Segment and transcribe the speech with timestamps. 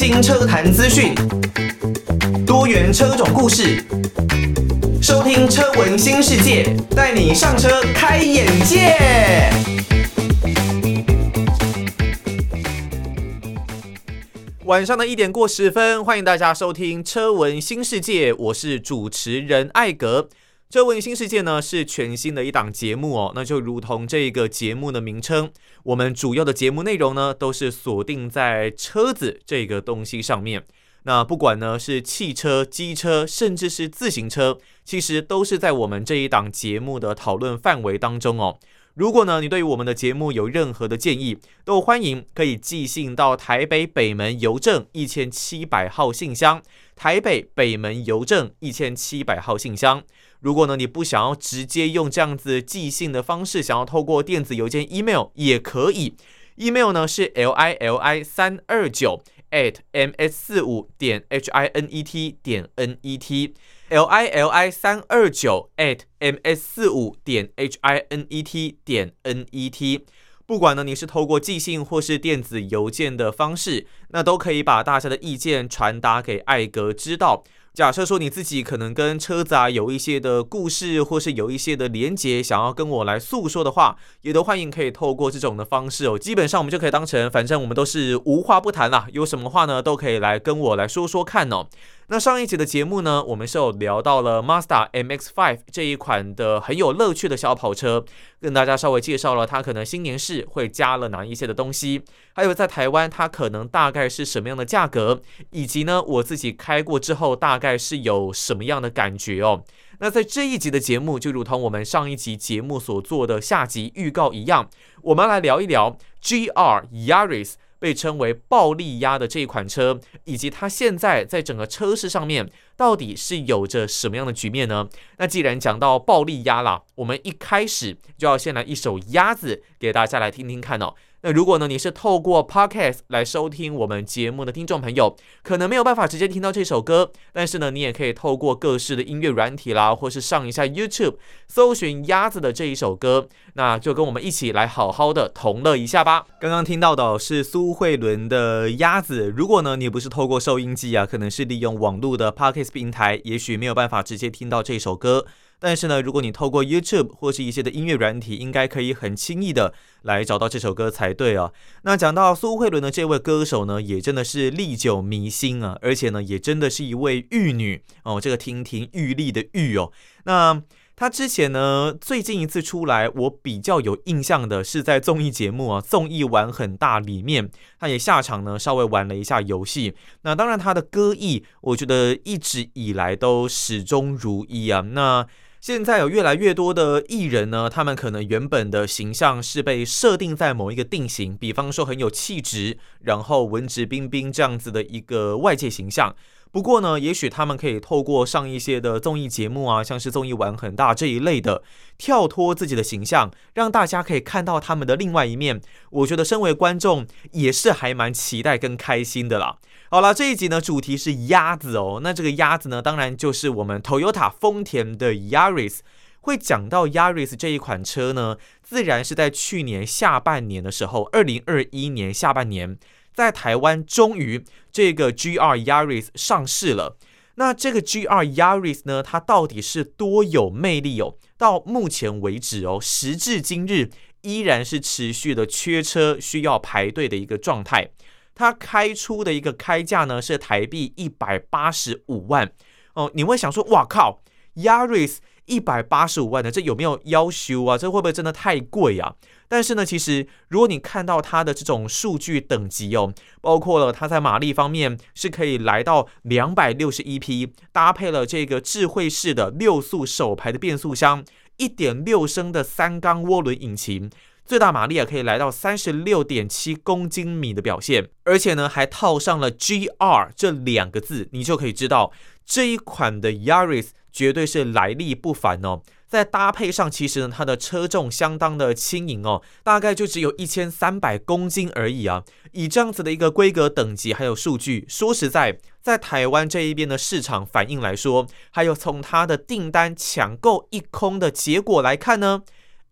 [0.00, 1.14] 新车坛资讯，
[2.46, 3.84] 多元车种故事，
[5.02, 8.96] 收听车闻新世界，带你上车开眼界。
[14.64, 20.30] 晚上的一点过十分，欢迎大家收听车闻新世界，我是主持人艾格。
[20.70, 25.50] 车闻新世界呢是全新的一档节目哦，那就如同这个节目的名称，
[25.82, 30.64] 我们主要的节目内容呢都是锁定在车子这个东西上面。
[31.02, 38.60] 那不管呢是汽车、机车，甚至是自行车，其实都是在我们这一档节目的讨论范围当中哦。
[38.94, 46.62] 如果呢你对于我们的节目有任何的建议，都欢迎可以寄信到台北北门邮政一千七百号信箱，
[46.94, 50.04] 台北北门邮政一千七百号信箱。
[50.40, 56.14] 如果呢，你不想要直接用这样子寄信的方式，想要透过电子邮件 email 也可以
[56.56, 62.38] ，email 呢是 l i l i 三二九 at m s 四五点 h i n e t
[62.42, 63.54] 点 n e t
[63.90, 69.12] l i l i 三二九 at m s 四五点 h i n e t 点
[69.24, 70.06] n e t，
[70.46, 77.44] 不管呢你是透过寄信或是电子邮件的方式，那都可以把大家的意见传达给艾格知道。
[77.72, 86.18] 假设说你自己可能跟车子啊有一些的故事，或是有一些的连接，想要跟我来诉说的话，也都欢迎可以透过这种的方式哦。
[86.18, 91.68] 基本上我们就可以当成，反正我们都是无话不谈啦，有什么话呢都可以来跟我来说说看哦。
[92.12, 98.04] 那上一集的节目呢，我们是有聊到了 Mazda MX-5 这一款的很有乐趣的小跑车，
[98.40, 109.62] 跟大家稍微介绍了它可能新年式会加了哪一些的东西，还有在台湾它可能大概是什么样的价格，以及呢我自己开过之后大概是有什么样的感觉哦。
[110.00, 114.68] 那在这一集的节目，就如同我们上一集节目所做的下集预告一样，
[115.02, 117.54] 我们来聊一聊 GR Yaris。
[117.80, 124.88] 被称为暴力鸭的这一款车，以及它现在在整个车市上面到底是有着什么样的局面呢？
[125.16, 130.94] 那既然讲到暴力鸭了，我们一开始就要先来一首鸭子给大家来听听看哦。
[131.22, 141.16] 那如果呢，你是透过 Podcast 来收听我们节目的听众朋友，可能没有办法直接听到这首歌，但是呢，你也可以透过各式的音乐软体啦，或是上一下 YouTube
[141.46, 146.24] 搜寻鸭子的这一首歌，那就跟我们一起来好好的同乐一下吧。
[146.40, 149.30] 刚刚听到的是苏慧伦的鸭子。
[149.36, 155.26] 如果呢，你不是透过收音机啊，可能是利用网络的 Podcast 平台，也许没有办法直接听到这首歌。
[155.60, 159.72] 但是呢，如果你透过 YouTube 或是一些的音乐软体，应该可以很轻易的
[160.02, 161.52] 来找到这首歌才对啊。
[161.82, 168.18] 那讲到苏慧伦的这位歌手呢，也真的是历久弥新啊，而且呢，也真的是一位玉女哦。
[168.20, 169.92] 这个亭亭玉立的玉哦。
[170.24, 170.62] 那
[170.96, 179.94] 她之前呢，最近一次出来，我比较有印象的是在综艺节目啊，综艺玩很大里面，她也下场呢，稍微玩了一下游戏。
[180.22, 184.80] 那当然，她的歌艺，我觉得一直以来都始终如一啊。
[184.80, 185.26] 那
[185.60, 196.16] 现在有越来越多的艺人呢，他们可能原本的形象是被设定在某一个定型，比方说很有气质，然后文质彬彬这样子的一个外界形象。
[196.50, 201.62] 不过呢，也许他们可以透过上一些的综艺节目啊，像是综艺玩很大这一类的，
[201.98, 205.60] 跳脱自己的形象，让大家可以看到他们的另外一面。
[205.90, 209.58] 我觉得身为观众也是还蛮期待跟开心的啦。
[209.92, 211.98] 好了，这一集呢，主题是鸭子哦。
[212.00, 215.80] 那这个鸭子呢，当然就是我们 Toyota 丰田的 Yaris。
[216.20, 222.78] 会讲到 Yaris 这一款车呢，自然是在去年下半年的时候，二零二一年下半年，
[223.12, 226.96] 在台湾终于这个 GR Yaris 上市了。
[227.34, 231.16] 那这个 GR Yaris 呢，它到底是多有魅力哦？
[231.36, 233.90] 到目前为止哦，时至今日
[234.20, 237.88] 依然是持续的缺车，需要排队的一个状态。
[238.34, 242.50] 它开出的一个开价呢是台币一百八十五万
[242.94, 244.22] 哦，你会想说，哇靠
[244.56, 247.76] ，Yaris 一百八十五万的，这有没有要求啊？
[247.76, 249.14] 这会不会真的太贵啊？
[249.48, 261.24] 但是呢，其实如果你看到它的这种数据等级哦，包括了它在马力方面是可以来到两百六十一匹，搭配了这个智慧式的六速手排的变速箱，
[261.56, 264.08] 一点六升的三缸涡轮引擎。
[264.50, 272.10] 最大马力啊可以来到三十六点七公斤米的表现，而且呢还套上了 GR 这两个字，你就可以知道
[272.44, 275.82] 这一款的 Yaris 绝对是来历不凡哦。
[276.08, 282.24] 在搭配上，其实呢它的车重相当的轻盈哦，大概就只有一千三百公斤而已啊。
[282.50, 292.42] 以这样子的一个规格等级还有数据，说实在，在台湾这一边的市场反应来说，还有从它的订单抢购一空的结果来看呢。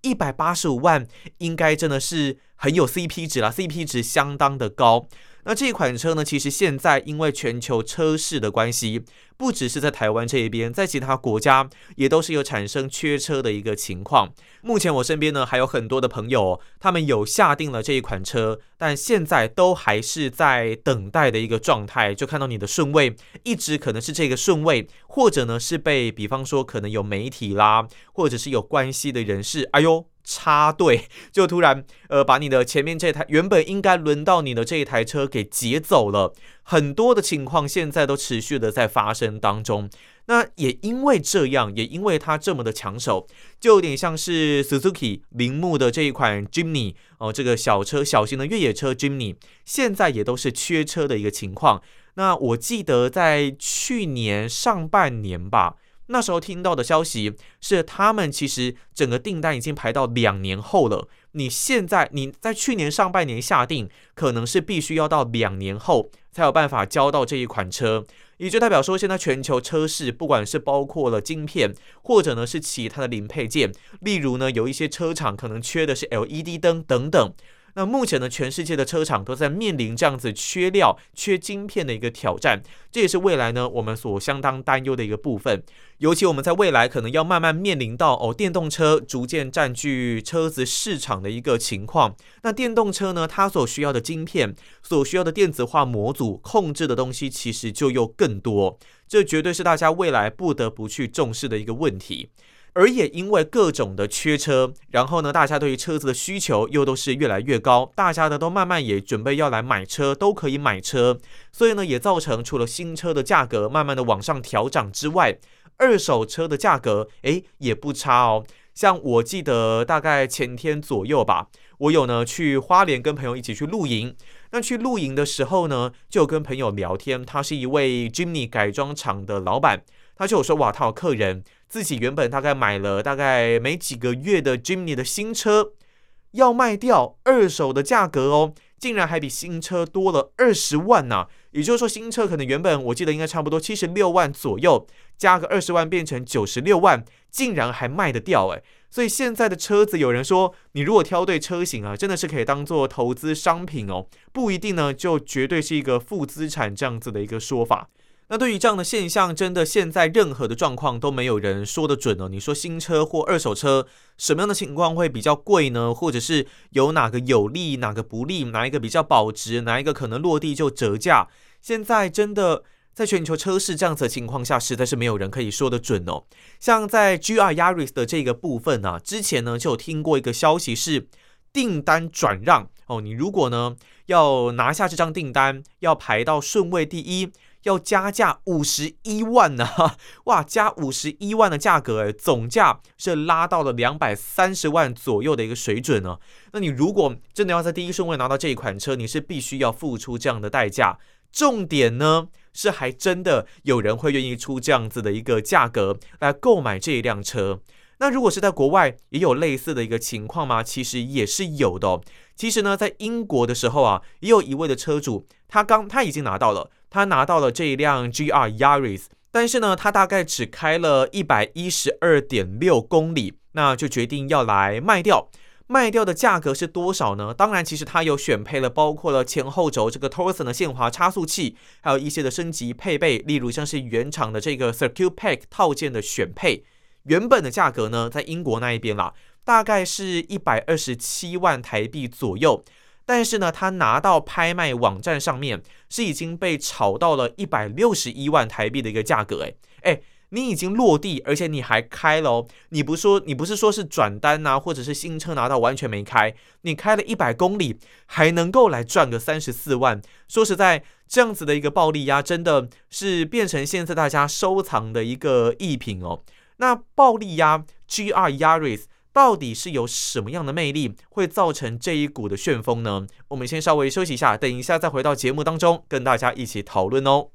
[0.02, 1.06] 一百八十五万
[1.38, 5.06] 应该真的是很有 CP 值了，CP 值相当的高。
[5.44, 9.02] 那这款车呢，其实现在因为全球车市的关系，
[9.36, 14.32] 不只是在台湾这一边，在其他国家也都是有产生缺车的一个情况。
[14.60, 22.14] 目前我身边呢还有很多的朋友，他们有下定了这一款车，但现在都还是在等待的一个状态。
[22.14, 30.04] 就看到你的顺位一直可能是这个顺位，或者呢是被比方说可能有媒体啦，或者是有关系的人士，哎呦。
[30.28, 39.88] 插队， 就突然呃把你的前面这台原本应该轮到你的这一台车给劫走了，很多的情况现在都持续的在发生当中。
[40.26, 43.26] 那也因为这样，也因为它这么的抢手，
[43.58, 51.80] 就有点像是 Suzuki 铃木的这一款 Jimny 哦，这个小车小型的越野车 Jimny，现在也都是缺车的一个情况。
[52.16, 55.76] 那我记得在去年上半年吧。
[56.08, 61.08] 那时候听到的消息是，他们其实整个订单已经排到两年后了。
[61.32, 68.04] 你现在你在去年上半年下定，可能是必须要到两年后才有办法交到这一款车，
[68.38, 77.34] 也就代表说，现在全球车市不管是包括了晶片，或者呢是其他的零配件，例如呢有一些车厂可能缺的是 LED 灯等等。
[77.78, 82.60] 那目前呢，全世界的车厂都在面临这样子缺料、缺晶片的一个挑战，
[82.90, 85.62] 这也是未来呢我们所相当担忧的一个部分。
[85.98, 92.16] 尤其我们在未来可能要慢慢面临到哦，电动车逐渐占据车子市场的一个情况。
[92.42, 98.76] 那电动车呢，它所需要的晶片、所需要的电子化模组、控制的东西，其实就又更多。
[99.06, 102.30] 这绝对是大家未来不得不去重视的一个问题。
[102.78, 111.18] 而也因为各种的缺车，然后呢，大家对于车子的需求又都是越来越高，大家呢都慢慢也准备要来买车，都可以买车，
[111.50, 115.40] 所以呢，也造成除了新车的价格慢慢的往上调涨之外，
[115.78, 118.44] 二手车的价格诶也不差哦。
[118.74, 121.48] 像我记得大概前天左右吧，
[121.78, 124.14] 我有呢去花莲跟朋友一起去露营，
[124.52, 129.82] 那去露营的时候呢，就跟朋友聊天，他是一位 Jimny 改装厂的老板。
[130.16, 135.72] 他就说，哇，他有客人自己原本大概买了大概没几个月的 Jimny 的新车，
[136.32, 144.86] 要卖掉二手的价格哦，竟然还比新车多了二十万呢、也就是说，新车可能原本我记得应该差不多七十六万左右，
[145.16, 148.62] 加个二十万变成九十六万，竟然还卖得掉哎。
[148.90, 157.90] 所以现在的车子，有人说你如果挑对车型啊，真的是可以当做投资商品哦，不一定呢就绝对是一个负资产这样子的一个说法。
[158.30, 162.28] 那对于这样的现象，真的现在任何的状况都没有人说得准哦。
[162.28, 163.86] 你说新车或二手车，
[164.18, 165.94] 什么样的情况会比较贵呢？
[165.94, 171.28] 或者是有哪个有利，哪个不利，哪一个比较保值，哪一个可能落地就折价？
[171.62, 176.24] 现在真的在全球车市这样子的情况下，实在是没有人可以说得准哦。
[176.60, 181.08] 像在 GR Yaris 的这个部分呢、啊，之前呢就有听过一个消息是
[181.50, 183.00] 订单转让哦。
[183.00, 187.32] 你如果呢要拿下这张订单，要排到顺位第一。
[187.68, 196.18] 要加价五十一万呢、啊， 哇，加五十一万的价格，诶，总价是拉到了两百三十万左右的一个水准呢、
[196.52, 200.98] 那你如果真的要在第一顺位拿到这一款车，你是必须要付出这样的代价。
[201.30, 207.60] 重点呢是还真的有人会愿意出这样子的一个价格来购买这一辆车。
[207.98, 210.62] 那如果是在国外也有类似的一个情况吗？
[210.62, 212.00] 其实也是有的、
[212.34, 216.70] 其实呢，在英国的时候啊，也有一位的车主，他刚他已经拿到了。
[216.90, 225.28] 他拿到了这一辆 GR Yaris，但是呢，他大概只开了一百一十二点六公里，那就决定要来卖掉。
[225.70, 227.34] 卖掉的价格是多少呢？
[227.34, 236.64] 当然，其实他有选配了，包括了前后轴这个 Torsen 的限滑差速器，还有一些的升级配备，例如像是原厂的这个 Circuit Pack 套件的选配。
[237.02, 239.12] 原本的价格呢，在英国那一边啦，
[239.44, 242.64] 大概是一百二十七万台币左右。
[243.08, 266.22] 但是呢，他拿到拍卖网站上面是已经被炒到了一百六十一万台币的一个价格，诶诶，你已经落地，而且你还开了哦，你不说你不是说是转单呐，或者是新车拿到完全没开，你开了一百公里还能够来赚个三十四万，说实在，这样子的一个暴力压真的是变成现在大家收藏的一个艺品哦。
[266.58, 268.82] 那暴力压 GR Yaris。
[269.18, 273.04] 到底是有什么样的魅力会造成这一股的旋风呢？
[273.26, 277.26] 我们先稍微休息一下，等一下再回到节目当中跟大家一起讨论哦。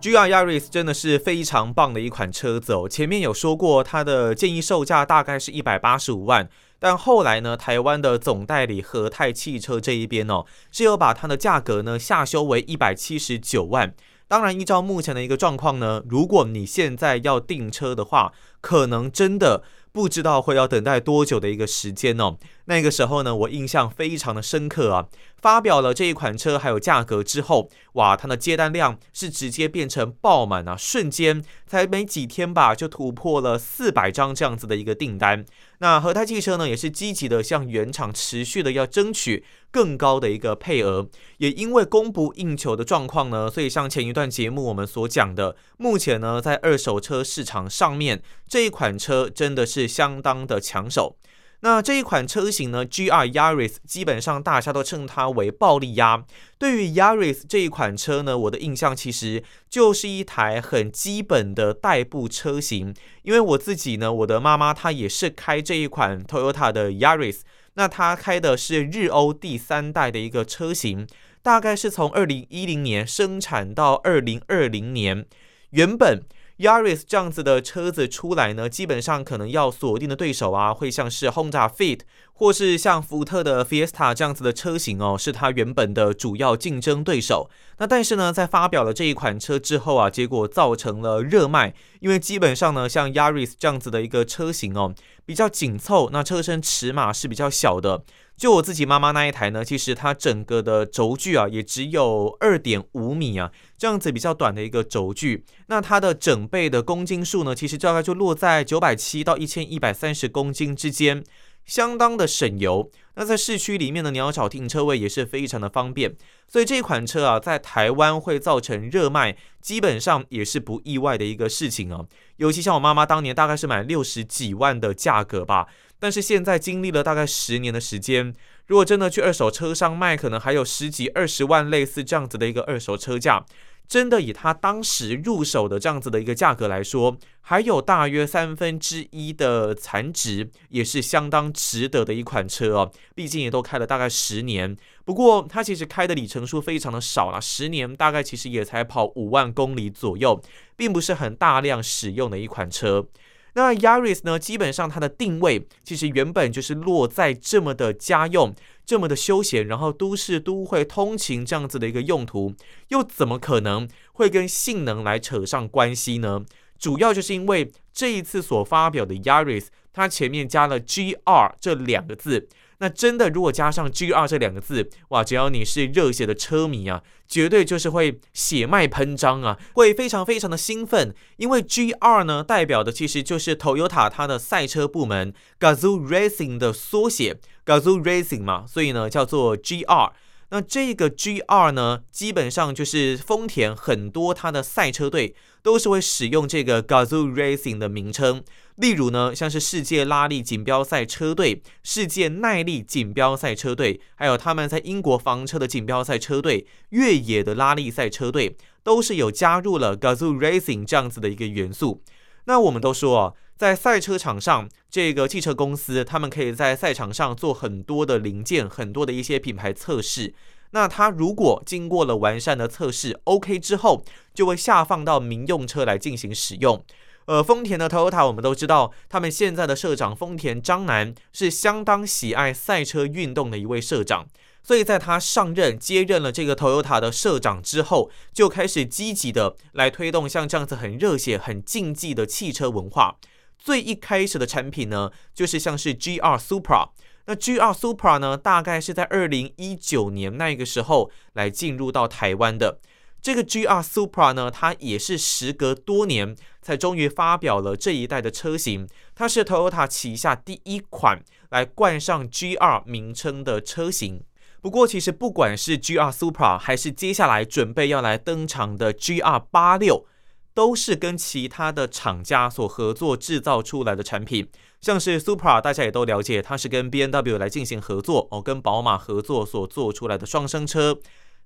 [0.00, 2.88] GR Yaris 真的是非常棒的一款车子哦。
[2.88, 6.48] 前面有说过它的建议售价大概是一百八十五万，
[6.78, 13.92] 但后来呢，台湾的总代理和泰汽车这一边哦，是有把它的价格呢下修为一百七十九万。
[14.28, 19.64] 当然，依照目前的一个状况呢，如果你现在要订车的话，可能真的。
[19.98, 22.36] 不知道会要等待多久的一个时间呢。
[22.68, 25.08] 那个时候呢，我印象非常的深刻啊。
[25.40, 35.46] 发表了这一款车还有价格之后，哇，它的接单量是直接变成爆满啊，瞬间才没几天吧，就突破了四百张这样子的一个订单。
[35.78, 41.08] 那和泰汽车呢，也是积极的向原厂持续的要争取更高的一个配额。
[41.36, 51.16] 也因为供不应求的状况呢，所以像前一段节目我们所讲的，目前呢在二手车市场上面，这一款车真的是相当的抢手。
[51.60, 56.24] 那这一款车型呢，GR Yaris 基本上大家都称它为暴力鸭。
[56.56, 62.94] 对于 Yaris 这一款车呢，我的印象其实就是一台很基本的代步车型。
[63.22, 67.40] 因为我自己呢，我的妈妈她也是开这一款 Toyota 的 Yaris，
[67.74, 71.08] 那她开的是日欧第三代的一个车型，
[71.42, 75.26] 大概是从二零一零年生产到二零二零年，
[75.70, 76.22] 原本。
[76.58, 82.00] Yaris 这样子的车子出来呢，基本上可能要锁定的对手啊，会像是 Honda Fit，
[82.32, 87.48] 或是像福特的 Fiesta 这样子的车型哦，是它原本的主要竞争对手。
[87.78, 94.92] 那但是呢，在发表了这一款车之后啊，结果造成了热卖，因为基本上呢，像 Yaris 这样子的一个车型哦，
[95.24, 98.02] 比较紧凑，那车身尺码是比较小的。
[98.38, 105.44] 就我自己妈妈那一台呢，其实它整个的轴距啊，也只有二点五米啊，这样子比较短的一个轴距。
[105.66, 111.24] 那它的整备的公斤数呢，其实大概就落在九百七到一千一百三十公斤之间，
[111.64, 112.88] 相当的省油。
[113.16, 116.14] 那在市区里面呢，你要找停车位也是非常的方便。
[116.46, 122.04] 所以这款车啊，在台湾会造成热卖，基本上也是不意外的一个事情啊。
[122.36, 125.66] 尤其像我妈妈当年大概是买六十几万的价格吧。
[126.00, 128.34] 但是现在经历了大概十年的时间，
[128.66, 133.44] 如果真的去二手车商卖，可能还有十几二十万类似这样子的一个二手车价，
[133.88, 142.92] 真的以他当时入手的这样子的一个价格来说，还有大约三分之一的残值，也是相当值得的一款车哦。
[143.14, 150.40] 毕竟也都开了大概十年，不过它其实开的里程数非常的少了，十年大概其实也才跑五万公里左右，
[150.76, 153.08] 并不是很大量使用的一款车。
[153.58, 154.38] 那 Yaris 呢？
[154.38, 158.54] 基本上它的定位其实原本就是落在这么的家用、
[158.86, 162.54] 这么的休闲，然后都市都会通勤这样子的一个用途，
[162.88, 166.44] 又怎么可能会跟性能来扯上关系呢？
[166.78, 172.48] 主要就是因为这一次所发表的 Yaris，它前面加了 GR 这两个字。
[172.80, 190.12] 那真的，如果加上 GR 这两个字，哇，只要你是热血的车迷啊，绝对就是会血脉喷张啊，会非常非常的兴奋，因为 GR 呢代表的其实就是 Toyota 它的赛车部门 Gazoo Racing 的缩写，Gazoo Racing 嘛，所以呢叫做 GR。
[190.50, 198.42] 那这个 GR 呢，基本上就是丰田很多它的赛车队都是会使用这个 Gazoo Racing 的名称。
[198.78, 212.02] 例如呢，像是世界拉力锦标赛车队、世界耐力锦标赛车队，还有他们在英国房车的锦标赛车队、越野的拉力赛车队，都是有加入了 Gazoo Racing 这样子的一个元素。
[212.44, 220.32] 那我们都说啊，在赛车场上，这个汽车公司他们可以在赛场上做很多的零件，很多的一些品牌测试。
[220.70, 226.84] 那它如果经过了完善的测试，OK 之后，就会下放到民用车来进行使用。
[227.28, 234.26] 呃，丰田的 Toyota 我们都知道，他们现在的社长丰田章男是相当喜爱赛车运动的一位社长。
[234.62, 243.16] 所以，在他上任接任了这个 Toyota 的社长之后，就开始积极的来推动像这样子很热血、很竞技的汽车文化。
[243.58, 246.88] 最一开始的产品呢，就是像是 GR Supra。
[247.26, 252.78] 那 GR Supra 呢，大概是在二零一九年那个时候来进入到台湾的。
[253.20, 258.88] 这个 GR Supra 呢，它也是时隔多年才终于发表了这一代的车型。
[259.14, 264.22] 它是 Toyota 旗下第一款来冠上 GR 名称的车型。
[264.60, 270.06] 不过，其实不管是 GR Supra 还是接下来准备要来登场的 GR 八六，
[270.54, 274.48] 都是跟其他的厂家所合作制造出来的产品。
[274.80, 280.98] 像是 Supra，大家也都了解，它是跟 BMW 来进行合作哦，跟宝马合作所做出来的双生车。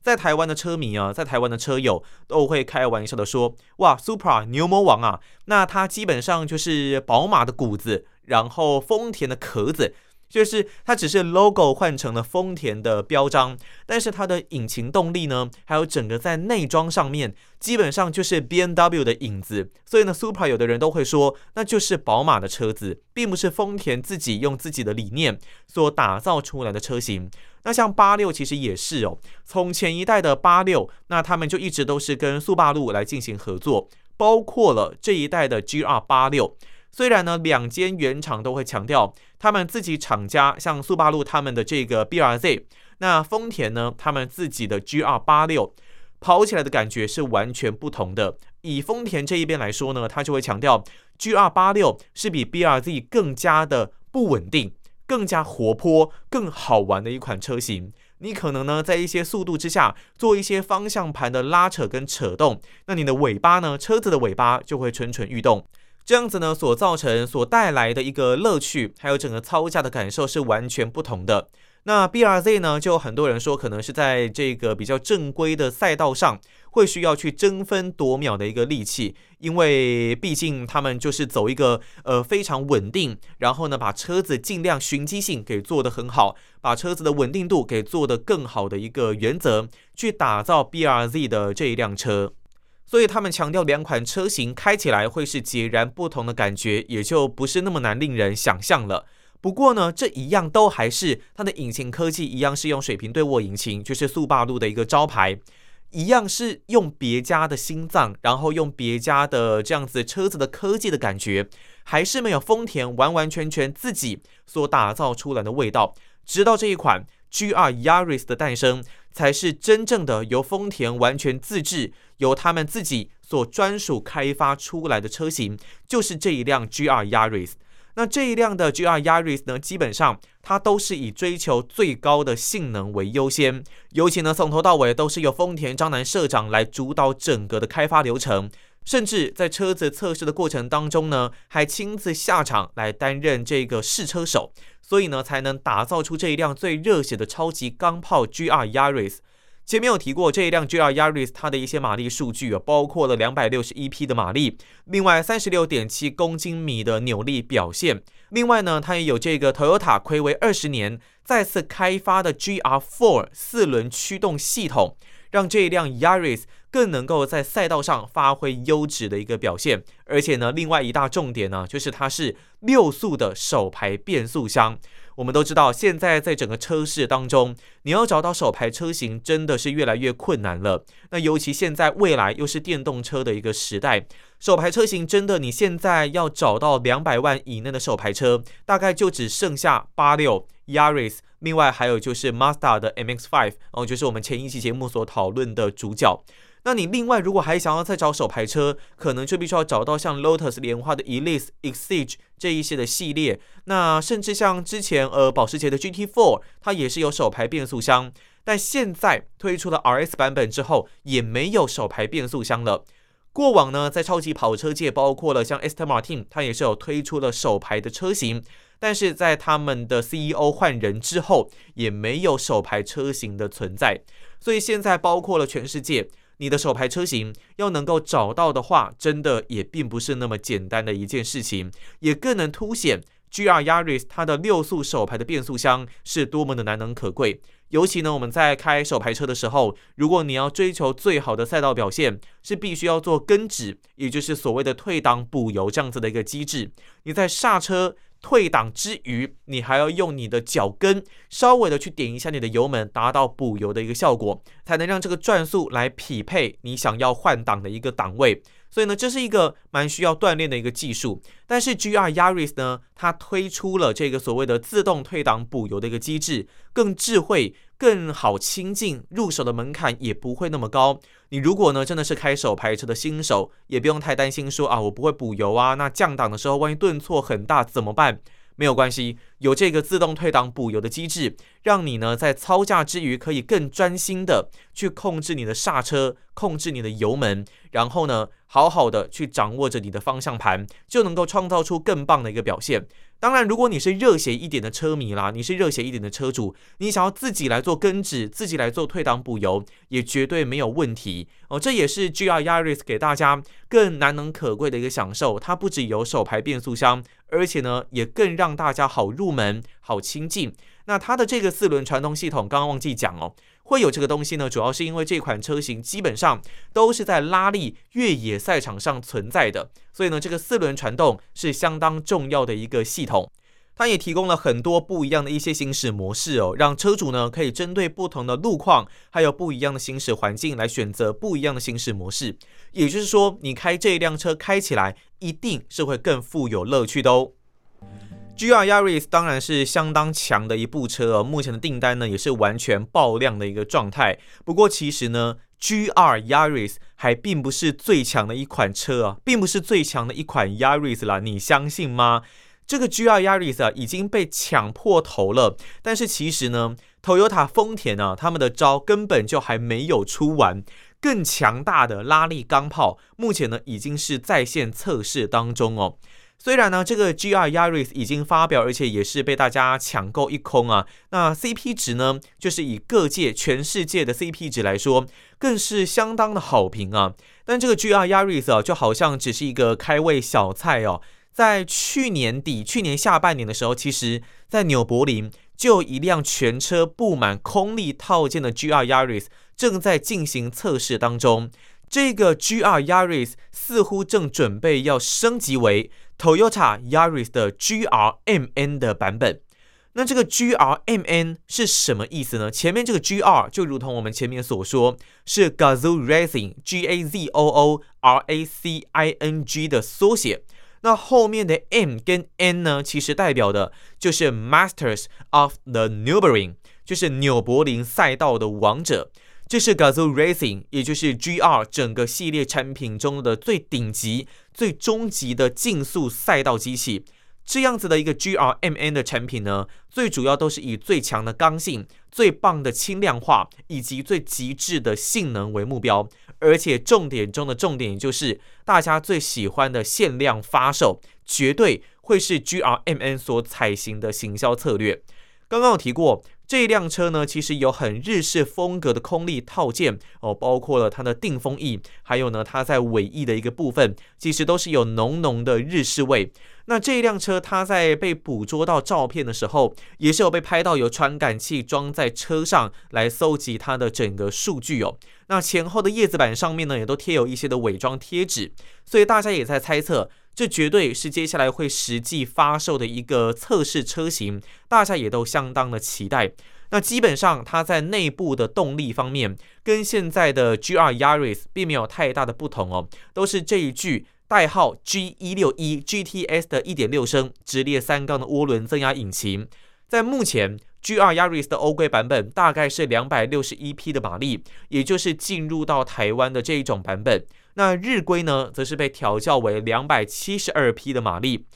[0.02, 9.94] 在台湾的车迷啊，在台湾的车友都会开玩笑的说：“哇，Supra 牛魔王啊，那它基本上就是宝马的骨子，然后丰田的壳子。”
[10.32, 13.54] 就是它只是 logo 换成了丰田的标章，
[13.84, 19.70] 但是它的引擎动力呢，还有整个在内装上面，基本上就是 BMW 的影子。
[19.84, 27.30] 所以呢，Supra 有的人都会说，那就是宝马的车子，并不是丰田自己用自己的理念所打造出来的车型。
[27.64, 36.56] 那像八六其实也是哦，从前一代的八六，那他们就一直都是跟速霸陆来进行合作，包括了这一代的 GR 八六。
[36.90, 42.64] 虽然呢，两间原厂都会强调他们自己厂家，像速霸陆他们的这个 BRZ，
[42.98, 45.72] 那丰田呢，他们自己的 GR86
[46.20, 48.36] 跑起来的感觉是完全不同的。
[48.60, 50.84] 以丰田这一边来说呢，他就会强调
[51.18, 54.74] GR86 是比 BRZ 更加的不稳定、
[55.12, 57.92] 更加活泼、更好玩的一款车型。
[58.20, 65.66] 你可能呢，在一些速度之下做一些方向盘的拉扯跟扯动，那你的尾巴呢，车子的尾巴就会蠢蠢欲动，
[66.06, 71.50] 这样子呢，所造成、所带来的一个乐趣，还有整个操驾的感受是完全不同的。
[71.84, 92.32] 那 BRZ 呢，就很多人说可能是在这个比较正规的赛道上，会需要去争分夺秒的一个利器，因为毕竟他们就是走一个呃非常稳定，然后呢把车子尽量循迹性给做得很好，把车子的稳定度给做得更好的一个原则，去打造 BRZ 的这一辆车，
[92.86, 99.04] 所以他们强调两款车型开起来会是截然不同的感觉，也就不是那么难令人想象了。
[99.42, 105.36] 不过呢，这一样都还是它的引擎科技一样是用水平对卧引擎，就是速霸陆的一个招牌，
[105.90, 111.48] 一样是用别家的心脏，然后用别家的这样子车子的科技的感觉，
[111.82, 115.92] 还是没有丰田完完全全自己所打造出来的味道。
[116.24, 125.58] 直到这一款 GR Yaris 的诞生，才是真正的由丰田完全自制，由他们自己所专属开发出来的车型，
[125.88, 127.54] 就是这一辆 GR Yaris。
[127.94, 138.50] 那这一辆的 GR Yaris 呢，基本上它都是以追求最高的性能为优先，尤其呢从头到尾都是由丰田章男社长来主导整个的开发流程，
[138.84, 149.18] 甚至在车子测试的过程当中呢，还亲自下场来担任这个试车手，所以呢才能打造出这一辆最热血的超级钢炮 GR Yaris。
[149.64, 158.02] 前面有提过这一辆 GR Yaris 它的一些马力数据啊，包括了两百六十一匹的马力，另外三十六点七公斤米的扭力表现。
[158.30, 164.96] 另外呢，它也有这个 Toyota 睽违二十年再次开发的 GR4 四轮驱动系统，
[165.30, 169.82] 让这一辆 Yaris 更能够在赛道上发挥优质的一个表现。
[170.06, 174.78] 而且呢，另外一大重点呢，就是它是六速的手排变速箱。
[175.16, 180.84] 我们都知道，现在在整个车市当中，你要找到首排车型真的是越来越困难了。
[181.10, 184.06] 那尤其现在未来又是电动车的一个时代，
[184.40, 196.24] 首排车型真的你现在要找到两百万以内的首排车，大概就只剩下八六、Yaris，另外还有就是 Mazda 的 MX-5，哦，就是我们前一期节目所讨论的主角。
[196.64, 203.40] 那你另外如果还想要再找手排车，可能就必须要找到像 Lotus 莲花的 Elise、Exige 这一些的系列。
[203.64, 208.12] 那甚至像之前呃保时捷的 GT4，它也是有手排变速箱，
[208.44, 212.84] 但现在推出了 RS 版本之后，也没有手排变速箱了。
[213.32, 218.40] 过往呢，在超级跑车界，包括了像 Aston Martin，它也是有推出了手排的车型，
[218.78, 224.02] 但是在他们的 CEO 换人之后，也没有手排车型的存在。
[224.38, 226.08] 所以现在包括了全世界。
[226.42, 233.00] 你的手排车型要能够找到的话，真的也并不是那么简单的一件事情，也更能凸显
[233.30, 237.40] GR Yaris 它的六速手排的变速箱是多么的难能可贵。
[237.68, 246.72] 尤其呢，我们在开手排车的时候，如果你要追求最好的赛道表现，是必须要做跟指，也就是所谓的退档补油这样子的一个机制。
[247.04, 247.94] 你在刹车。
[248.22, 258.42] 退档之余，你还要用你的脚跟稍微的去点一下你的油门，达到补油的一个效果，才能让这个转速来匹配你想要换挡的一个档位。
[258.70, 261.20] 所以呢，这是一个蛮需要锻炼的一个技术。
[261.46, 271.00] 但是 GR Yaris 呢，它推出了这个所谓的自动退档补油的一个机制，更智慧、更好亲近，入手的门槛也不会那么高。
[271.30, 278.20] 你如果呢真的是开手排车的新手，也不用太担心说啊，我不会补油啊，那降档的时候万一顿挫很大怎么办？
[278.54, 292.86] 没有关系，有这个自动退档补油的机制，让你呢在操驾之余可以更专心的去控制你的刹车，控制你的油门，然后呢好好的去掌握着你的方向盘，就能够创造出更棒的一个表现。
[293.22, 301.60] 当然，如果你是热血一点的车迷啦，你是热血一点的车主，你想要自己来做跟指，自己来做退档补油，也绝对没有问题哦。
[301.60, 305.38] 这也是 GR Yaris 给大家更难能可贵的一个享受。
[305.38, 310.52] 它不只有手排变速箱，而且呢，也更让大家好入门、好亲近。
[310.86, 313.36] 那它的这个四轮传动系统，刚刚忘记讲哦。
[313.72, 316.42] 会有这个东西呢，主要是因为这款车型基本上
[316.74, 323.32] 都是在拉力越野赛场上存在的，所以呢，这个四轮传动是相当重要的一个系统。
[323.74, 332.36] 它也提供了很多不一样的一些行驶模式哦，让车主呢可以针对不同的路况，还有不一样的行驶环境来选择不一样的行驶模式。
[332.72, 337.32] 也就是说，你开这一辆车开起来一定是会更富有乐趣的哦。
[338.36, 344.18] GR Yaris 当然是相当强的一部车哦，目前的订单呢也是完全爆量的一个状态。
[344.44, 352.22] 不过其实呢，GR Yaris 还并不是最强的一款车啊，并不是最强的一款 Yaris 啦，你相信吗？
[352.66, 360.64] 这个 GR Yaris 啊已经被抢破头了，但是其实呢，Toyota 丰田啊，他们的招根本就还没有出完，
[361.00, 365.98] 更强大的拉力钢炮，目前呢已经是在线测试当中哦。
[366.44, 370.84] 虽然呢，这个 GR Yaris 已经发表，而且也是被大家抢购一空啊。
[371.10, 375.06] 那 CP 值呢，就是以各界全世界的 CP 值来说，
[375.38, 377.14] 更是相当的好评啊。
[377.44, 381.00] 但这个 GR Yaris 啊，就好像只是一个开胃小菜哦。
[381.32, 389.26] 在去年底、去年下半年的时候，其实在纽柏林就一辆全车布满空力套件的 GR Yaris
[389.56, 391.52] 正在进行测试当中。
[391.88, 395.90] 这个 GR Yaris 似乎正准备要升级为
[396.22, 399.40] Toyota Yaris 的 GRMN 的版本。
[399.94, 402.48] 那这个 GRMN 是什么意思呢？
[402.48, 410.44] 前面这个 GR 就如同我们前面所说，是 Gazoo Racing，G A Z O O R A C I N G 的缩写。
[410.82, 416.54] 那后面的 M 跟 N 呢，其实代表的就是 Masters of the Nürburgring，
[416.84, 419.10] 就是纽柏林赛道的王者。
[419.52, 427.04] 这是 Gazoo Racing，也就是 GR 整个系列产品中的最顶级、最终极的竞速赛道机器。
[427.44, 436.08] 这样子的一个 GRMN 的产品呢，最主要都是以最强的刚性、最棒的轻量化以及最极致的性能为目标。
[436.38, 445.02] 而且重点中的重点，就是大家最喜欢的限量发售，绝对会是 GRMN 所采行的行销策略。
[445.46, 446.24] 刚刚有提过。
[446.52, 456.30] 这一辆车呢，其实有很日式风格的空力套件哦，包括了它的定风翼，还有呢，它在尾翼的一个部分，其实都是有浓浓的日式味。
[456.66, 464.98] 那这一辆车，它在被捕捉到照片的时候，也是有被拍到有传感器装在车上来搜集它的整个数据哦。
[465.28, 468.52] 那前后的叶子板上面呢，也都贴有一些的伪装贴纸，
[468.84, 470.10] 所以大家也在猜测。
[470.34, 476.32] 这绝对是接下来会实际发售的一个测试车型，大家也都相当的期待。
[476.70, 489.46] 那基本上它在内部的动力方面，跟现在的 GR Yaris 并没有太大的不同哦，都是这一具代号 G161 GTS 的1.6升直列三缸的涡轮增压引擎。
[489.86, 497.22] 在目前 GR Yaris 的欧规版本大概是261匹的马力，也就是进入到台湾的这一种版本。
[497.54, 501.46] 那日规呢，则是被调教为两百七十二匹的马力。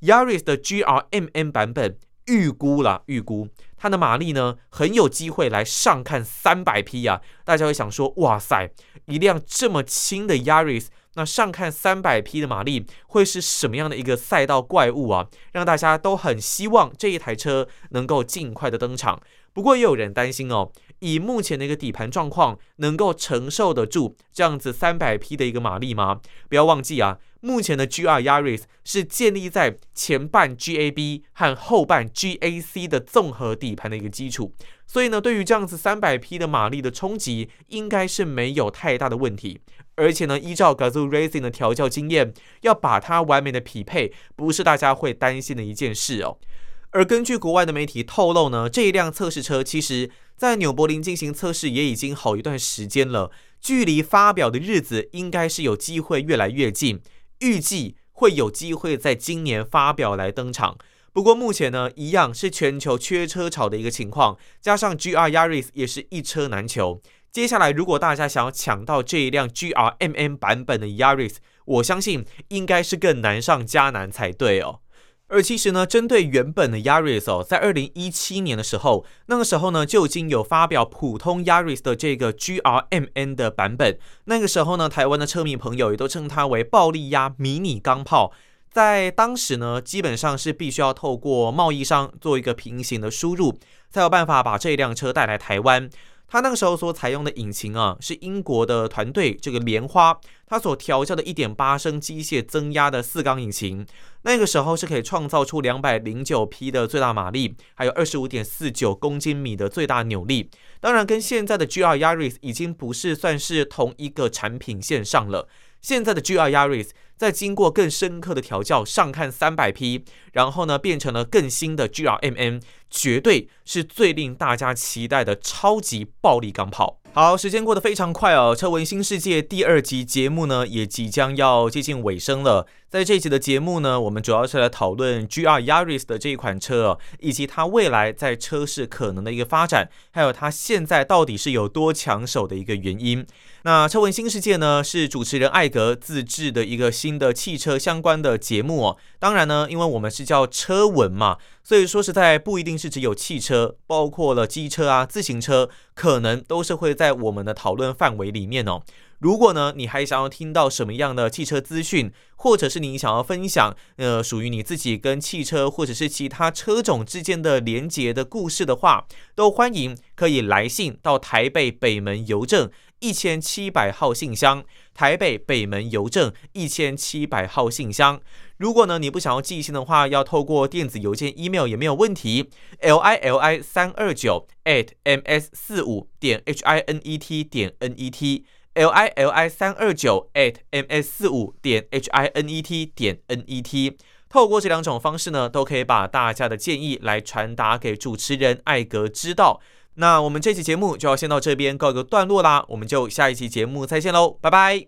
[0.00, 7.20] Yaris 的 GRMN 版本预估了，预估它的马力呢，很有机会来上看三百匹啊！
[7.44, 8.70] 大家会想说，哇塞，
[9.06, 15.28] 一辆这么轻的 Yaris，那上看三百匹的马力，会是什么样的一个赛道怪物啊？
[15.52, 19.22] 让大家都很希望这一台车能够尽快的登场。
[19.52, 20.72] 不过也有人担心哦。
[21.04, 26.22] 以目前的一个底盘状况，能够承受得住这样子三百匹的一个马力吗？
[26.48, 34.54] 不要忘记啊，目前的 GR Yaris 是建立在前半 GAB 和后半 GAC 的综合底盘的一个基础，
[34.86, 39.60] 所以呢，对于这样子三百匹的马力的冲击，应该是没有太大的问题。
[39.96, 46.38] 而且呢，依照 Gazoo Racing 的调教经验，要把它完美的匹配，不是大家会担心的一件事哦。
[46.94, 57.00] 而根据国外的媒体透露呢，这一辆测试车其实在纽柏林进行测试也已经好一段时间了，距离发表的日子应该是有机会越来越近，
[57.40, 60.78] 预计会有机会在今年发表来登场。
[61.12, 67.02] 不过目前呢，一样是全球缺车潮的一个情况，加上 GR Yaris 也是一车难求。
[67.32, 74.78] 接下来如果大家想要抢到这一辆 GR MM 版本的 Yaris，我相信应该是更难上加难才对哦。
[75.28, 83.98] 而其实呢，针对原本的 Yaris 哦，在二零一七年的时候，那个时候呢就已经有发表普通 Yaris 的这个 GRMN 的版本。
[84.26, 88.32] 那个时候呢，台湾的车迷朋友也都称它为暴力压迷你钢炮。
[88.70, 93.58] 在当时呢，基本上是必须要透过贸易商做一个平行的输入，
[93.90, 95.88] 才有办法把这辆车带来台湾。
[96.34, 100.18] 它那个时候所采用的引擎啊，是英国的团队这个莲花，
[100.48, 103.86] 它所调教的1.8升机械增压的四缸引擎，
[104.22, 110.50] 那个时候是可以创造出209匹的最大马力，还有25.49公斤米的最大扭力。
[110.80, 115.46] 当然，跟现在的 GR Yaris 已经不是算是同一个产品线上了。
[115.84, 127.00] 现在的 GR Yaris 在经过更深刻的调教，上看三百匹，然后呢变成了更新的 GRMN，绝对是最令大家期待的超级暴力钢炮。
[127.12, 132.66] 好，时间过得非常快哦，车闻新世界第二集节目呢也即将要接近尾声了。
[132.94, 143.26] 在这一集的节目呢，我们主要是来讨论 GR Yaris 的这一款车哦，以及它未来在车市可能的一个发展，还有它现在到底是有多抢手的一个原因。
[143.62, 148.96] 那车闻新世界呢，是主持人艾格自制的一个新的汽车相关的节目哦。
[149.18, 158.82] 当然呢，因为我们是叫车闻嘛，所以说实在不一定是只有汽车，包括了机车啊、自行车，可能都是会在我们的讨论范围里面哦。
[159.18, 178.20] 如果呢，你还想要听到什么样的汽车资讯，或者是你想要分享，呃，属于你自己跟汽车或者是其他车种之间的连结的故事的话，都欢迎可以来信到台北北门邮政一千七百号信箱，台北北门邮政一千七百号信箱。
[178.56, 182.50] 如果呢，你不想要寄信的话，要透过电子邮件 email 也没有问题
[182.80, 187.94] ，l i l i 三二九 at m s 四五点 h i n e t 点 n
[187.96, 188.44] e t。
[188.74, 193.42] L i l i 三二九 at m s 四五点 h i n e t 点 n
[193.46, 193.96] e t，
[194.28, 199.60] 透过这两种方式呢，都可以把大家的建议来传达给主持人艾格知道。
[199.94, 204.82] 那我们这期节目就要先到这边告一个段落啦，我们就下一期节目再见喽，拜拜。